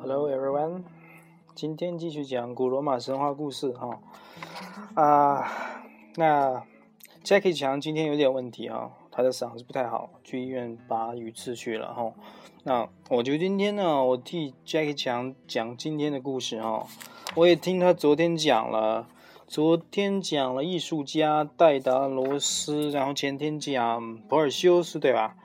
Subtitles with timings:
[0.00, 0.82] Hello everyone，
[1.54, 4.00] 今天继续讲古罗马神话故事哈
[4.94, 5.44] 啊，
[6.16, 6.64] 那
[7.22, 12.12] Jackie 强今天有点问题啊，他的嗓子不太好，去医院拔鱼刺去了哈。
[12.64, 16.86] 那我就今天呢，我替 Jackie 强讲今天的故事哈。
[17.36, 19.06] 我也听他昨天讲了，
[19.50, 25.36] 昨天讲了艺术家戴达罗斯，然后前天讲普尔修斯，对吧？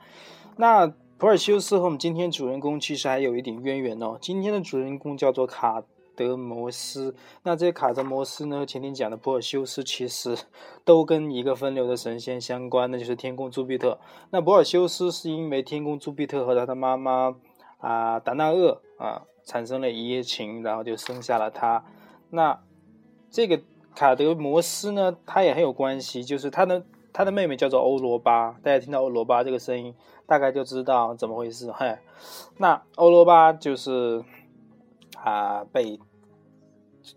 [0.56, 0.86] 那
[1.18, 4.16] 普尔修斯和我们今天主人公其实还有一点渊源哦。
[4.22, 5.82] 今天的主人公叫做卡
[6.14, 7.16] 德摩斯。
[7.42, 10.38] 那这卡德摩斯呢，前天讲的普尔修斯其实
[10.84, 13.98] 都跟一个分流的神仙相关，那就是天宫朱庇特。
[14.30, 17.34] 那普尔修斯是因为天宫朱庇特和他的妈妈
[17.78, 21.84] 啊达那厄啊产生了一夜情，然后就生下了他。
[22.30, 22.60] 那
[23.32, 23.60] 这个
[23.96, 28.52] 卡德摩斯呢，他也很有关系，就是他的他的妹妹叫做欧罗巴。
[28.62, 29.92] 大家听到欧罗巴这个声音。
[30.28, 31.98] 大概就知道怎么回事，嘿，
[32.56, 34.24] 那欧罗巴就是
[35.22, 36.00] 啊，被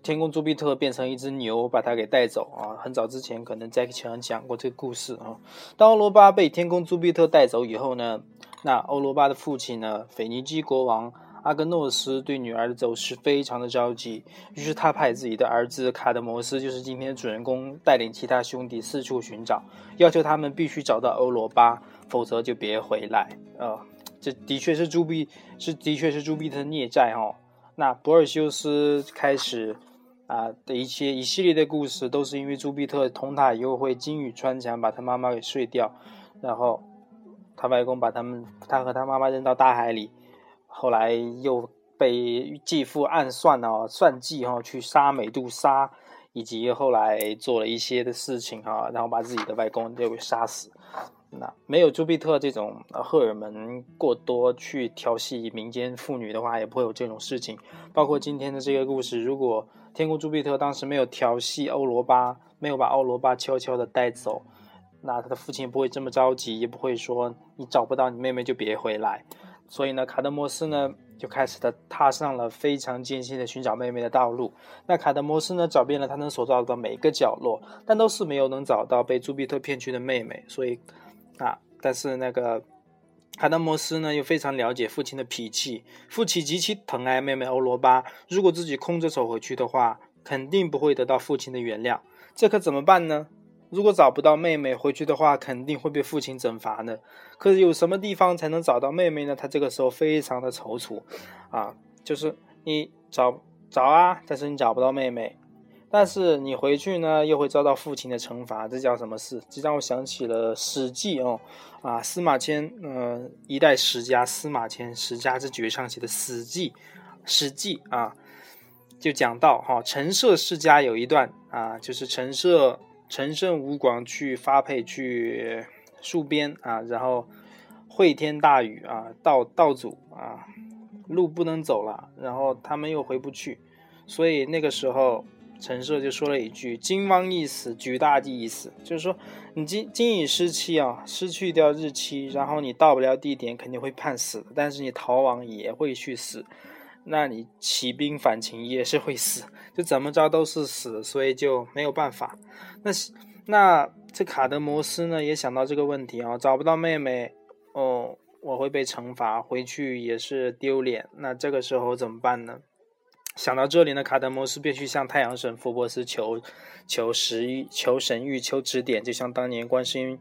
[0.04, 2.78] 天宫朱庇特变成一只牛，把他给带走啊。
[2.80, 5.38] 很早之前可能在前讲过这个故事啊。
[5.76, 8.22] 当欧罗巴被天宫朱庇特带走以后呢，
[8.61, 11.11] 那欧罗巴的父亲呢，腓尼基国王。
[11.44, 14.23] 阿格诺斯对女儿的走失非常的着急，
[14.56, 19.64] 于是他派自己的儿子卡德摩斯，就是今天的主人公，带领其他兄弟四处寻找，
[19.98, 23.30] 要求他们必须找到欧罗巴，否则就别回来。
[23.58, 23.80] 呃，
[24.20, 27.36] 这的确是朱庇，是的确是朱庇特的孽债哦。
[27.76, 29.76] 那博尔修斯开始
[30.28, 35.92] 啊的一些一系列的故事，都是因为朱庇特同塔又会金雨穿墙，把他妈妈给睡掉，
[36.42, 36.84] 然后
[37.56, 40.12] 他外公把他们，他和他妈妈扔到大海里。
[40.72, 45.92] 后来又被继父暗算哦，算计哈，去杀美杜莎，
[46.31, 50.72] 以及后来做了一些的事情哈，然后把自己的外公就给杀死。
[51.31, 57.59] 那没有朱庇特这种荷尔蒙过多去调戏民间妇女的话，也不会有这种事情。
[57.94, 64.42] 包括今天的这个故事，如果天宫朱庇特当时没有调戏欧罗巴，没有把欧罗巴悄悄的带走，
[65.02, 69.26] 那他的父亲不会这么着急，也不会说你找不到你妹妹就别回来。
[69.70, 74.54] 所以呢，卡德摩斯呢就开始的踏上了非常艰辛的寻找妹妹的道路。
[74.88, 80.44] 那卡德摩斯呢找遍了他能所到的每一个角落，但都是没有能找到被朱庇特骗去的妹妹。
[80.48, 80.80] 所以，
[81.38, 82.64] 啊，但是那个
[83.38, 88.04] 卡德摩斯呢又非常了解父亲的脾气，父亲极其疼爱妹妹欧罗巴。
[88.28, 92.00] 如果自己空着手回去的话，肯定不会得到父亲的原谅。
[92.36, 93.28] 这可怎么办呢？
[93.70, 97.00] 如果找不到妹妹回去的话，肯定会被父亲惩罚的。
[97.38, 99.36] 可是有什么地方才能找到妹妹呢？
[99.36, 101.02] 他这个时候非常的踌躇，
[101.52, 105.38] 啊，就是你找找啊，但是你找不到妹妹，
[105.92, 109.42] 但是你回去呢又会遭到父亲的惩罚，这叫什么事？
[109.50, 111.40] 这让我想起了《史记》哦，
[111.84, 116.70] 啊，司马迁，嗯，一代史家司马迁，史家之绝唱写的《史记》，
[117.24, 118.14] 《史记》啊，
[119.00, 122.80] 就讲到哈，陈涉世家有一段啊，就是陈涉。
[123.09, 125.65] 陈胜吴广去发配去
[126.02, 127.27] 戍边啊，然后
[127.89, 130.45] 会天大雨啊，道道阻啊，
[131.07, 133.59] 路不能走了，然后他们又回不去，
[134.06, 135.25] 所以那个时候
[135.59, 139.18] 陈涉就说了一句：“今王一死，举大地一死。”就是说
[139.56, 146.45] 你今今已失期啊，失去掉日期，然后你到不了地点，肯定会判死，但是你逃亡也会去死。
[147.09, 149.44] 那你起兵反秦也是会死，
[149.75, 152.38] 就怎么着都是死，所以就没有办法。
[152.83, 152.92] 那
[153.47, 157.33] 那这卡德摩斯呢也想到这个问题啊，找不到妹妹，
[157.74, 161.07] 哦，我会被惩罚，回去也是丢脸。
[161.18, 162.59] 那这个时候怎么办呢？
[163.36, 166.39] 想到这里呢，卡德摩斯便去向太阳神福波斯求
[166.86, 170.19] 求神欲、求神谕、求指点，就像当年观世音。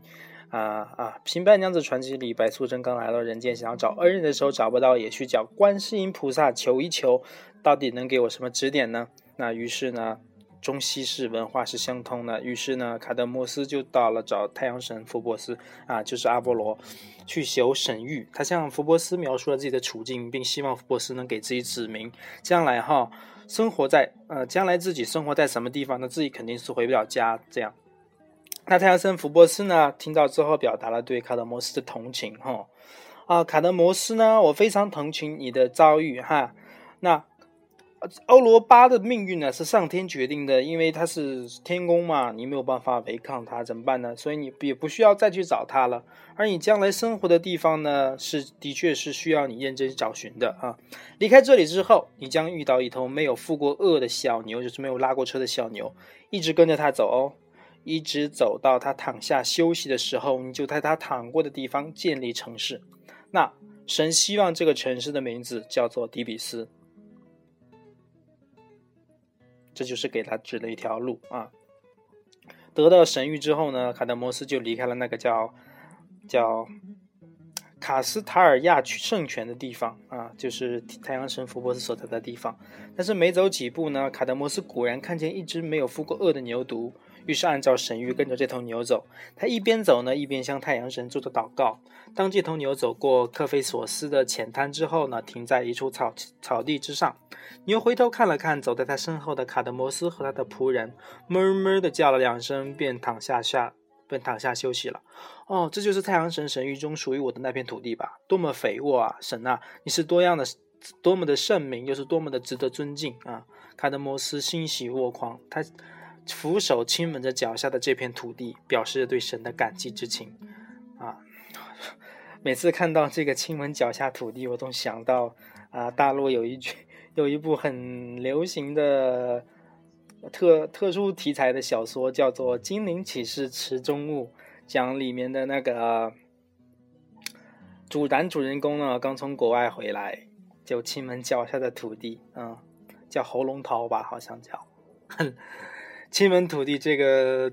[0.51, 0.61] 啊
[0.97, 1.15] 啊！
[1.25, 7.23] 《平白娘子传奇》里，白素贞刚来到人间，想要找恩人的时候找不到，也去找观世音菩萨求一求，
[7.63, 9.09] 到底能给我什么指点呢？
[9.37, 10.19] 那于是呢，
[10.63, 12.43] 中西式文化是相通的。
[12.43, 16.79] 于是呢，卡德摩斯就到了找太阳神福波斯啊，就是阿波罗，
[17.27, 18.27] 去求神谕。
[18.33, 22.11] 他向福波斯描述了自己的处境，并希望福波斯能给自己指明
[22.43, 23.11] 将来哈
[23.47, 27.75] 生活在呃将来自己生活在什么地方，那自己肯定是回不了家这样。
[28.71, 29.95] 那太阳神福波斯呢？
[29.99, 32.67] 听到之后，表达了对卡德摩斯的同情，哈
[33.25, 36.55] 啊，卡德摩斯呢，我非常同情你的遭遇，哈。
[37.01, 37.25] 那
[38.27, 44.15] 欧罗巴的命运呢，是上天决定的，因为他是天宫嘛，你没有办法违抗他，怎么办呢？
[44.15, 46.05] 所以你也不需要再去找他了。
[46.37, 50.77] 而你将来生活的地方呢，是的确是需要你认真找寻的啊。
[51.19, 55.95] 离开这里之后，你将遇到一头没有负过恶的小牛，就是没有拉过车的小牛，
[56.29, 57.33] 一直跟着他走哦。
[57.85, 62.83] 一直走到他躺下休息的时候，你就在他躺过的地方建立城市。
[63.31, 63.53] 那
[63.87, 66.69] 神希望这个城市的名字叫做底比斯，
[69.75, 71.51] 这就是给他指了一条路啊。
[72.75, 75.55] 得到神谕之后呢，卡德摩斯就离开了那个叫
[76.29, 76.67] 叫。
[77.81, 82.59] 卡斯塔尔亚圣泉的地方啊，就是太阳神福波斯所在的地方。
[82.97, 86.93] 但是没走几步呢，卡德摩斯果然看见一只没有孵过恶的牛犊，
[87.29, 89.07] 于是按照神谕跟着这头牛走。
[89.37, 91.79] 他一边走呢，一边向太阳神做着祷告。
[92.15, 97.15] 当这头牛走过克菲索斯的浅滩之后呢，停在一处草草地之上。
[97.67, 100.95] 牛回头看了看走在他身后的卡德摩斯和他的仆人，
[101.29, 103.75] 哞哞的叫了两声，便躺下下。
[104.09, 105.03] 便躺下休息了。
[105.49, 108.19] 哦，这就是太阳神神域中属于我的那片土地吧？
[108.27, 109.17] 多么肥沃啊！
[109.21, 110.43] 神啊，你是多样的，
[111.03, 113.45] 多么的圣明，又是多么的值得尊敬啊！
[113.77, 115.63] 卡德摩斯欣喜若狂，他
[116.29, 120.37] 俯首亲吻着脚下的这片土地，表示对神的感激之情。
[120.99, 121.19] 啊，
[122.43, 125.35] 每次看到这个亲吻脚下土地，我都想到
[125.71, 126.75] 啊，大陆有一句，
[127.15, 129.45] 有一部很流行的。
[130.33, 134.33] 特特殊题材的小说叫做《精灵启示池中物》，
[134.67, 136.13] 讲里面的那个
[137.89, 140.27] 主男主人公呢，刚从国外回来，
[140.65, 142.59] 就亲吻脚下的土地，嗯，
[143.09, 144.67] 叫喉咙桃吧，好像叫，
[145.07, 145.37] 哼
[146.11, 147.51] 亲吻土地这个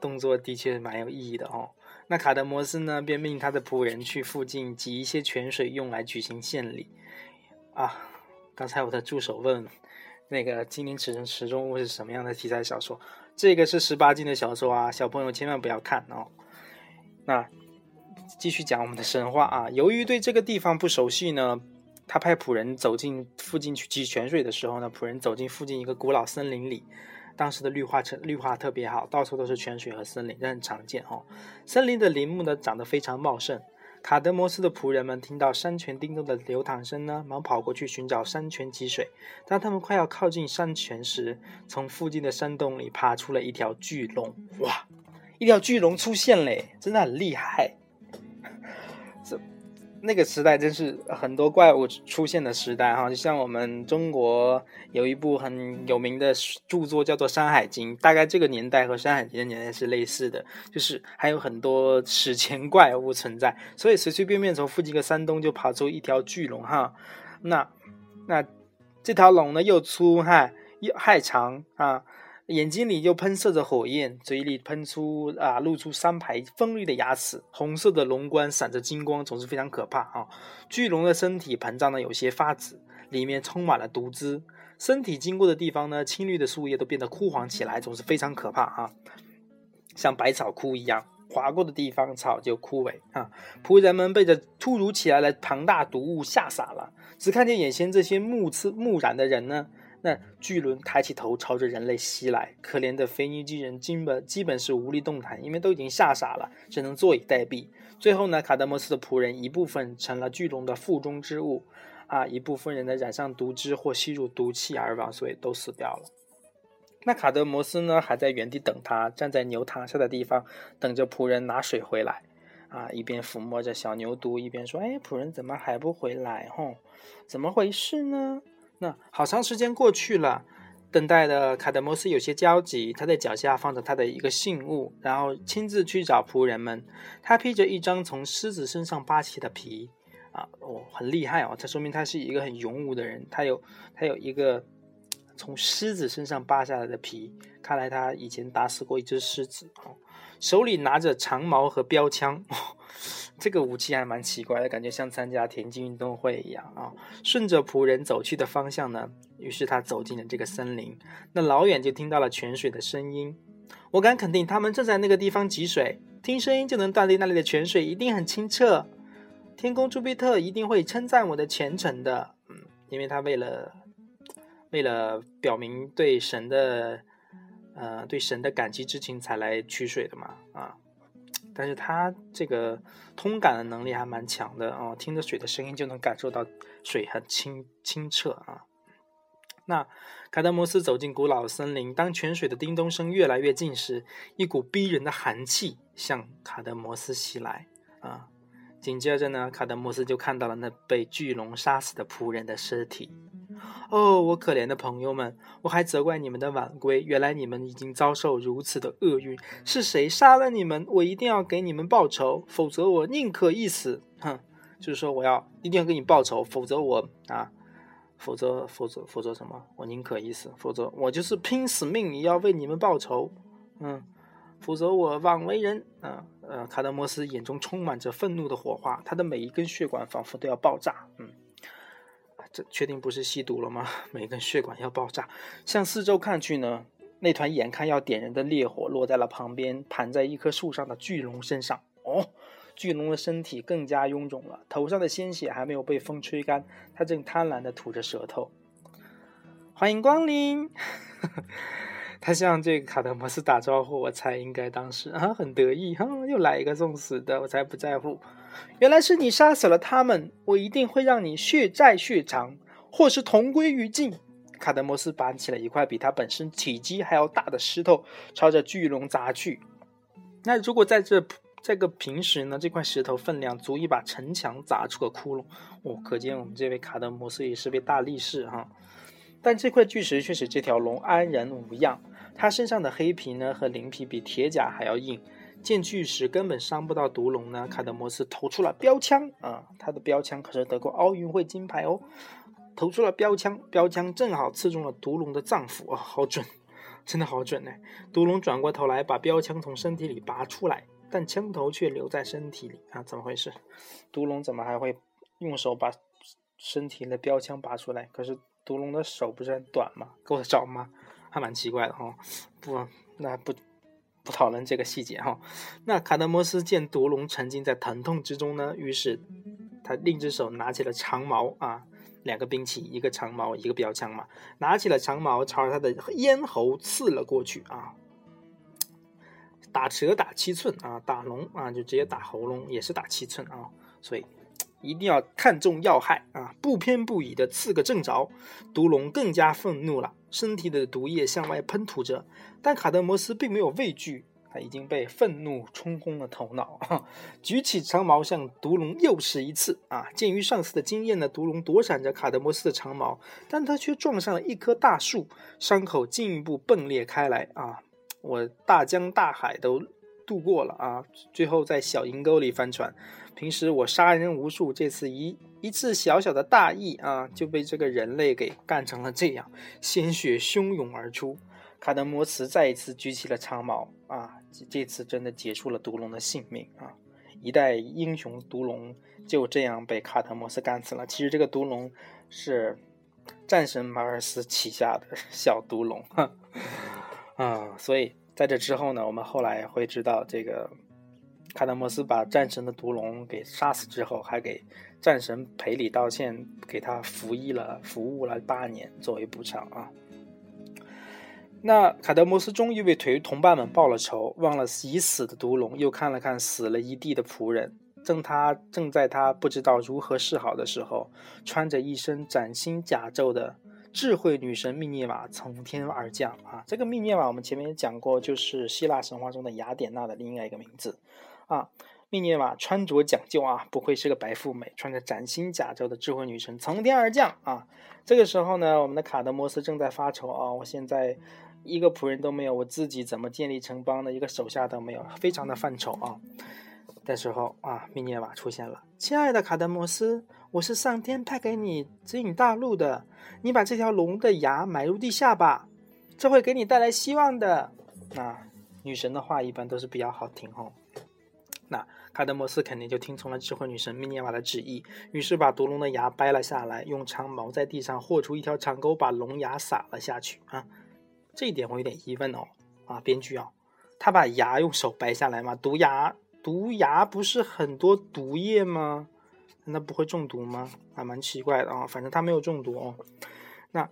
[0.00, 1.70] 动作的确蛮有意义的哦。
[2.08, 6.88] 那卡德摩斯呢，便命他的仆人去附近挤一些泉水，用来举行献礼。
[7.74, 8.00] 啊，
[8.54, 9.66] 刚才我的助手问。
[10.30, 13.00] 那个《精灵池中池中物》是什么样的题材小说？
[13.34, 16.28] 这个是十八禁的小说啊，小朋友千万不要看哦。
[17.24, 17.48] 那
[18.38, 19.70] 继续讲我们的神话啊。
[19.70, 21.58] 由于对这个地方不熟悉呢，
[22.06, 26.84] 他派仆人走进附近去汲泉水的时候呢，仆人走进附近一个古老森林里。
[27.38, 31.22] 当时的绿化成绿化特别好，到处都是泉水和森林，这很常见哦。
[31.64, 33.62] 森林的林木呢，长得非常茂盛。
[34.02, 39.08] 卡德摩斯的仆人们听到山泉叮咚的流淌声呢，忙跑过去寻找山泉汲水。
[39.46, 41.38] 当他们快要靠近山泉时，
[41.68, 44.34] 从附近的山洞里爬出了一条巨龙。
[44.58, 44.88] 哇，
[45.38, 47.74] 一条巨龙出现嘞，真的很厉害。
[49.24, 49.40] 这。
[50.00, 56.32] 那个时代真是很多怪物出现的时代哈，就像我们中国有一部很有名的
[56.66, 66.94] 著作叫做《山海经》，大概这个年代和《山海经》的年代是类似的，就是还有很多史前怪物存在，所以随随便便从附近的山东就跑出一条巨龙哈。
[67.42, 67.68] 那
[68.26, 68.44] 那
[69.02, 70.50] 这条龙呢又粗哈
[70.80, 72.02] 又害长啊。
[72.48, 80.26] 眼睛里就喷射着火焰，嘴里喷出啊，露出三排锋利的牙齿，红色的龙冠闪着金光，总是非常可怕啊！
[80.70, 82.80] 巨龙的身体膨胀的有些发紫，
[83.10, 84.42] 里面充满了毒汁，
[84.78, 88.90] 身体经过的地方呢，青绿的树叶都变得枯黄起来，总是非常可怕啊！
[89.94, 93.30] 像百草枯一样，划过的地方草就枯萎啊！
[93.62, 99.66] 仆人们被这突如其来的庞大毒物吓傻了，只看见眼前这些目刺目染的人呢。
[100.00, 107.66] 那巨轮抬起头朝着人类袭来，可怜的腓尼基人基本基本是无力动弹，因为都已经吓傻了，只能坐以待毙。
[107.98, 111.64] 最后呢，卡德摩斯的仆人一部分成了巨龙的腹中之物，
[112.06, 116.04] 啊，一部分人呢染上毒汁或吸入毒气而亡，所以都死掉了。
[117.04, 120.44] 那卡德摩斯呢还在原地等他，站在牛躺下的地方，
[120.78, 122.22] 等着仆人拿水回来，
[122.68, 126.48] 啊，一边抚摸着小牛犊，一边说：“哎，仆人怎么还不回来？
[126.54, 126.76] 吼，
[127.26, 128.40] 怎么回事呢？”
[128.78, 130.44] 那好长时间过去了，
[130.90, 132.92] 等待的卡德摩斯有些焦急。
[132.92, 136.84] 他在脚下放着他的一个信物，然后亲自去找仆人们。
[137.22, 139.90] 他披着一张从狮子身上扒起的皮，
[140.32, 141.54] 啊，哦，很厉害哦！
[141.58, 143.26] 这说明他是一个很勇武的人。
[143.30, 143.60] 他有
[143.94, 144.64] 他有一个
[145.36, 149.96] 从狮子身上扒下来的皮，看来他以前打死过一只狮子哦。
[150.40, 152.44] 手里拿着长矛和标枪。
[153.38, 156.90] 这个武器还蛮奇怪的，感觉像参加田径运动会一样啊！
[157.22, 160.98] 顺着仆人走去的方向呢，于是他走进了这个森林。
[161.34, 163.36] 那老远就听到了泉水的声音，
[163.92, 166.00] 我敢肯定他们正在那个地方汲水。
[166.20, 168.88] 听声音就能断定那里的泉水一定很清澈。
[169.56, 172.56] 天宫朱庇特一定会称赞我的虔诚的，嗯，
[172.88, 173.72] 因为他为了
[174.70, 177.02] 为了表明对神的
[177.78, 180.76] 呃对神的感激之情才来取水的嘛，啊。
[181.54, 182.80] 但是他这个
[183.16, 186.46] 通感的能力还蛮强的啊，听着水的声音就能感受到
[186.84, 188.64] 水很清清澈啊。
[189.66, 189.86] 那
[190.30, 194.04] 卡德摩斯走进古老森林，当泉水的叮咚声越来越近时，
[194.36, 197.66] 一股逼人的寒气向卡德摩斯袭来
[198.00, 198.28] 啊。
[198.80, 203.10] 紧接着呢，卡德摩斯就看到了那被巨龙杀死的仆人的尸体
[203.90, 207.00] 哦，我可怜的朋友们，我还责怪你们的晚归。
[207.02, 210.84] 原来你们已经遭受如此的厄运，是谁杀了你们？
[210.88, 214.02] 我一定要给你们报仇，否则我宁可一死。
[214.20, 214.38] 哼，
[214.78, 217.50] 就是说我要一定要给你报仇，否则我啊，
[218.16, 219.62] 否则否则否则什么？
[219.76, 223.32] 我宁可一死，否则我就是拼死命也要为你们报仇。
[223.80, 224.02] 嗯，
[224.60, 225.84] 否则我枉为人。
[226.00, 231.06] 啊呃，卡德摩斯眼中充满着愤怒的火花，他的每一根血管仿佛都要爆炸。
[231.18, 231.28] 嗯。
[232.52, 233.86] 这确定不是吸毒了吗？
[234.12, 235.28] 每根血管要爆炸。
[235.64, 236.84] 向四周看去呢，
[237.20, 241.80] 那团眼看要点燃的烈火落在了旁边盘在一棵树上的巨龙身上。
[242.04, 242.30] 哦，
[242.74, 246.64] 巨龙的身体更加臃肿了，头上的鲜血还没有被风吹干，
[246.94, 248.50] 它正贪婪地吐着舌头。
[249.74, 250.70] 欢迎光临！
[252.20, 258.18] 他向这个卡德摩斯打招呼，我猜应该当时啊很得意哈，又来一个送死的，我才不在乎。
[258.78, 262.56] 原来是你杀死了他们，我一定会让你血债血偿，
[262.90, 264.14] 或是同归于尽。
[264.58, 269.60] 卡德摩斯搬起了一块比他本身体积还要大的石头，朝着巨龙砸去。
[270.44, 271.24] 那如果在这
[271.62, 275.44] 这个平时呢，这块石头分量足以把城墙砸出个窟窿。
[275.82, 278.68] 哦，可见我们这位卡德摩斯也是位大力士哈。
[279.40, 282.00] 但这块巨石却使这条龙安然无恙，
[282.34, 285.20] 它身上的黑皮呢和鳞皮比铁甲还要硬。
[285.62, 289.64] 见巨石根本伤不到毒龙呢，卡德摩斯投出了标枪啊！
[289.78, 292.00] 他的标枪可是得过奥运会金牌哦。
[292.74, 296.46] 投出了标枪，标枪正好刺中了毒龙的脏腑啊，好准，
[297.04, 297.72] 真的好准呢！
[298.12, 303.52] 毒龙转过头来，把标枪从身体里拔出来，但枪头却留在身体里啊，怎么回事？
[304.12, 304.96] 毒龙怎么还会
[305.40, 305.90] 用手把
[306.56, 308.08] 身体的标枪拔出来？
[308.12, 310.10] 可是毒龙的手不是很短吗？
[310.22, 310.88] 够得着吗？
[311.30, 312.16] 还蛮奇怪的哈。
[312.60, 312.86] 不，
[313.16, 313.52] 那不。
[314.28, 315.40] 不讨论这个细节哈。
[315.86, 319.18] 那卡德摩斯见毒龙沉浸在疼痛之中呢，于是
[319.82, 321.84] 他另一只手拿起了长矛啊，
[322.24, 324.26] 两个兵器，一个长矛，一个标枪嘛，
[324.58, 327.94] 拿起了长矛，朝着他的咽喉刺了过去啊。
[329.72, 333.70] 打蛇打七寸啊，打龙啊就直接打喉咙，也是打七寸啊，
[334.02, 334.26] 所以。
[334.80, 336.54] 一定要看中要害啊！
[336.60, 338.28] 不偏不倚的刺个正着。
[338.72, 342.24] 毒龙更加愤怒了，身体的毒液向外喷吐着。
[342.62, 346.78] 但卡德摩斯并没有畏惧，他已经被愤怒冲昏了头脑，
[347.42, 350.06] 举起长矛向毒龙又是一刺啊！
[350.14, 353.18] 鉴于上次的经验呢，毒龙躲闪着卡德摩斯的长矛，
[353.48, 355.26] 但他却撞上了一棵大树，
[355.58, 357.80] 伤口进一步迸裂开来啊！
[358.20, 359.80] 我大江大海都
[360.26, 362.94] 渡过了啊，最后在小阴沟里翻船。
[363.38, 369.48] 平时我杀人无数，这次一一次小小的大意啊，就被这个人类给干成了这样，
[369.80, 371.38] 鲜血汹涌而出。
[371.78, 376.92] 卡德摩茨再一次举起了长矛啊，这次真的结束了毒龙的性命啊！
[377.40, 378.92] 一代英雄毒龙
[379.24, 381.06] 就这样被卡德摩斯干死了。
[381.06, 381.92] 其实这个毒龙
[382.28, 382.76] 是
[383.46, 386.04] 战神马尔斯旗下的小毒龙，
[387.38, 390.68] 啊，所以在这之后呢，我们后来会知道这个。
[391.58, 394.62] 卡德摩斯把战神的毒龙给杀死之后，还给
[395.00, 399.90] 战神赔礼道歉，给他服役了，服务了八年作为补偿啊。
[401.60, 407.74] 那卡德摩斯终于为同同伴们报了仇，忘了已死的毒龙，又看了看死了一地的仆人。
[408.04, 411.10] 正他正在他不知道如何是好的时候，
[411.44, 413.56] 穿着一身崭新甲胄的
[413.92, 416.62] 智慧女神密涅瓦从天而降啊！
[416.68, 420.96] 这个密涅瓦我们前面也讲过，就是希腊神话中的雅典娜的另外一个名字。
[421.48, 421.68] 啊，
[422.08, 427.66] 密涅瓦穿着讲究啊，不愧是个白富美，穿着崭新甲胄的智慧女神从天而降啊。
[428.06, 431.16] 这个时候呢，我们的卡德摩斯正在发愁啊，我现在
[431.64, 436.16] 一个仆人都没有，我自己怎么建立城邦呢一个手下都没有，非常的犯愁啊。
[437.04, 443.04] 的时候啊，密涅瓦出现了，亲爱的卡德摩斯，我是上天派给你指引大路的，
[443.40, 445.66] 你把这条龙的牙埋入地下吧，
[446.18, 447.72] 这会给你带来希望的。
[448.14, 448.46] 啊，
[448.82, 450.70] 女神的话一般都是比较好听哦。
[451.68, 454.82] 那卡德摩斯肯定就听从了智慧女神密涅瓦的旨意，
[455.12, 460.40] 于是把毒龙的牙掰了下来，用长矛在地上豁出一条长沟，把龙牙撒了下去。
[460.46, 460.64] 啊，
[461.34, 462.48] 这一点我有点疑问哦。
[462.86, 463.50] 啊，编剧啊，
[463.98, 465.54] 他把牙用手掰下来吗？
[465.54, 469.06] 毒牙，毒牙不是很多毒液吗？
[469.66, 470.70] 那不会中毒吗？
[470.94, 471.86] 还蛮奇怪的啊。
[471.86, 472.94] 反正他没有中毒哦。
[473.72, 473.86] 那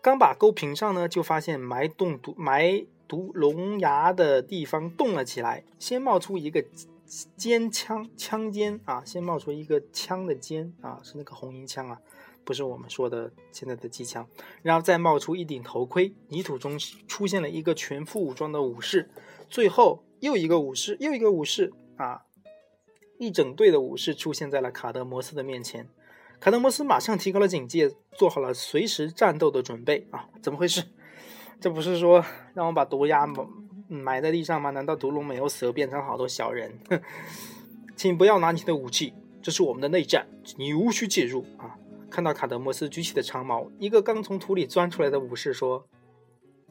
[0.00, 6.64] 刚把沟平上呢，就发现埋洞毒埋毒龙牙的地方动了起来，先冒出一个。
[7.36, 12.00] 尖枪枪尖啊，先冒出一个枪的尖啊，是那个红缨枪啊，
[12.44, 14.26] 不是我们说的现在的机枪。
[14.62, 19.10] 然后再冒出一顶头盔，泥土中出现了一个全副武装的武士，
[19.48, 22.22] 最后又一个武士，又一个武士啊，
[23.18, 25.88] 一整队的武士出现在了卡德摩斯的面前。
[26.40, 30.28] 卡德摩斯马上提高了警戒，做好了随时战斗的准备啊！
[30.42, 30.82] 怎么回事？
[31.60, 33.26] 这不是说让我把毒鸦
[33.88, 34.70] 埋在地上吗？
[34.70, 36.78] 难道毒龙没有死，变成好多小人？
[37.96, 40.26] 请不要拿你的武器，这是我们的内战，
[40.56, 41.78] 你无需介入啊！
[42.10, 45.86] 看到卡德摩斯举起的长矛，一个刚从土里钻出来的武士说：“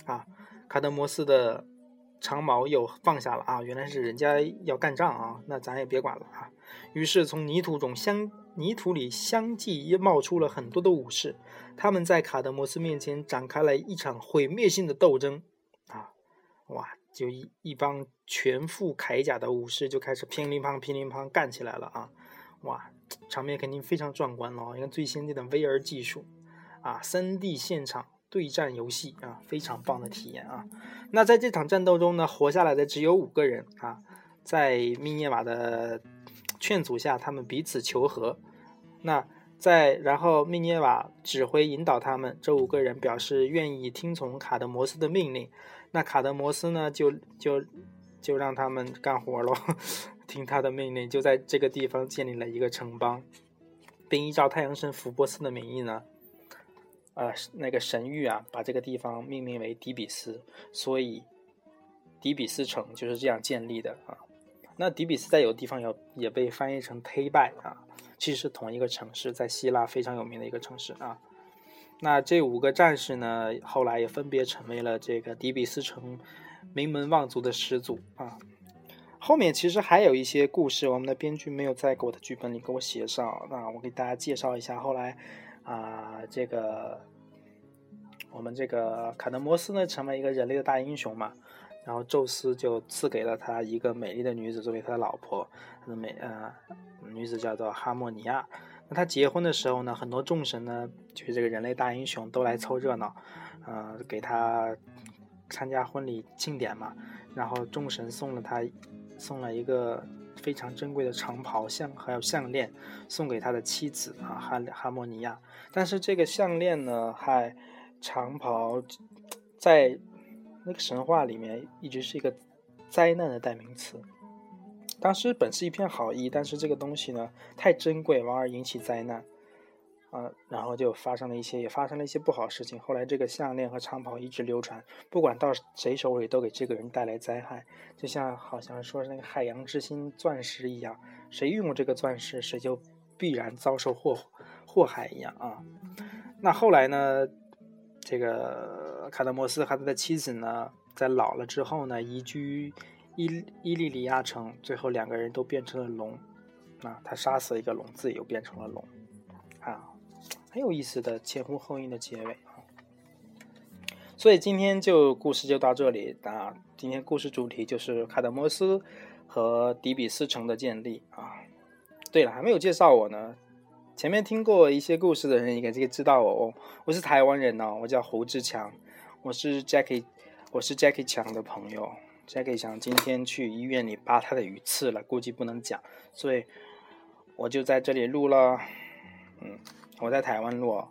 [0.06, 0.26] 啊，
[0.68, 1.66] 卡德摩斯的
[2.20, 3.62] 长矛又放下了啊！
[3.62, 5.42] 原来是人家要干仗啊！
[5.48, 6.50] 那咱也别管了啊！”
[6.94, 11.36] 于是从泥土中相泥土里相继冒出了很多的武士，
[11.76, 15.42] 他们在卡德摩斯面前展开了一场毁灭性的斗争
[15.88, 16.12] 啊！
[16.68, 16.88] 哇！
[17.14, 22.10] 就一一帮全副铠甲的武士就开始乒铃乓乒铃乓干起来了啊！
[22.62, 22.92] 哇，
[23.30, 24.74] 场面肯定非常壮观了。
[24.74, 26.26] 你看最先进的 VR 技术
[26.82, 30.66] 啊，3D 现场对战游戏啊，非常棒的体验啊。
[31.12, 34.02] 那在这场战斗中呢，活下来的只有五个人啊。
[34.44, 36.02] 在密涅瓦的
[36.60, 38.38] 劝阻下，他们彼此求和。
[39.02, 39.26] 那
[39.58, 45.50] 在然后密涅瓦指挥引导他们，这五个人表示愿意听从卡德摩斯的命令。
[45.96, 47.64] 那卡德摩斯呢，就就
[48.20, 49.54] 就让他们干活喽，
[50.26, 53.22] 听他的命令，就在这个地方建立了一个城邦，
[54.10, 56.04] 并依照太阳神福波斯的名义呢，
[57.14, 61.24] 呃，那个神谕啊，把这个地方命名为底比斯，所以
[62.20, 64.18] 底比斯城就是这样建立的啊。
[64.76, 67.78] 那底比斯在有的地方有也被翻译成忒拜啊，
[68.18, 71.20] 其实是同一个城市，在希腊非常有名的一个城市啊。
[72.04, 76.20] 那这五个战士呢，后来也分别成为了这个底比斯城
[76.74, 78.38] 名门望族的始祖啊。
[79.20, 83.48] 后面其实还有一些故事，我们的编剧没有在给我的剧本里给我写上。
[83.50, 85.18] 那我给大家介绍一下，后来
[85.64, 87.00] 啊，这个
[88.30, 91.32] 我们这个卡德摩斯呢，成为一个人类的大英雄嘛。
[91.86, 95.48] 然后宙斯就赐给了他一个美丽的女子作为他的老婆，
[95.82, 96.52] 他的美呃
[97.14, 98.46] 女子叫做哈莫尼亚。
[98.94, 103.16] 他结婚的时候呢，很多众神呢，就是这个人类大英雄都来凑热闹，
[103.66, 104.76] 呃，给他
[105.50, 106.94] 参加婚礼庆典嘛。
[107.36, 108.62] 然后众神送了他，
[109.18, 110.06] 送了一个
[110.42, 112.72] 非常珍贵的长袍项，还有项链，
[113.10, 115.40] 送给他的妻子啊哈哈莫尼亚。
[115.72, 117.56] 但是这个项链呢，还
[118.00, 118.84] 长袍，
[119.58, 119.98] 在
[120.66, 122.36] 那个神话里面一直是一个
[122.90, 124.00] 灾难的代名词。
[125.04, 129.22] 当时本是一片好意，但是这个东西呢太珍贵，往而引起灾难，
[130.12, 132.80] 啊，然后就发生了一些，也发生了一些不好事情。
[132.80, 137.66] 后来这个项链和长袍一直流传，不管到谁手里都给这个人带来灾害，
[137.98, 140.98] 就像好像说是那个海洋之心钻石一样，
[141.30, 142.80] 谁用这个钻石，谁就
[143.18, 144.18] 必然遭受祸
[144.66, 145.62] 祸害一样啊。
[146.40, 147.28] 那后来呢，
[148.00, 152.74] 这个卡德摩斯和他的妻子呢，在老了之后呢，移居。
[153.16, 156.18] 伊伊利里亚城，最后两个人都变成了龙，
[156.82, 158.84] 啊，他杀死了一个龙，自己又变成了龙，
[159.60, 159.90] 啊，
[160.50, 162.58] 很有意思的前呼后应的结尾啊。
[164.18, 166.56] 所以今天就故事就到这里啊。
[166.76, 168.82] 今天故事主题就是卡德摩斯
[169.28, 171.34] 和迪比斯城的建立啊。
[172.12, 173.36] 对了，还没有介绍我呢。
[173.96, 176.54] 前面听过一些故事的人应该这个知道我哦，
[176.86, 178.72] 我是台湾人哦，我叫胡志强，
[179.22, 180.04] 我是 Jackie，
[180.52, 181.92] 我是 Jackie 强的朋友。
[182.28, 185.82] Jackie 想今天去医院里拔他的鱼刺了，估计不能讲，
[186.14, 186.46] 所以
[187.36, 188.60] 我就在这里录了。
[189.42, 189.60] 嗯，
[190.00, 190.84] 我在台湾录，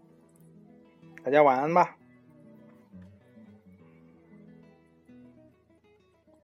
[1.24, 1.96] 大家晚安吧。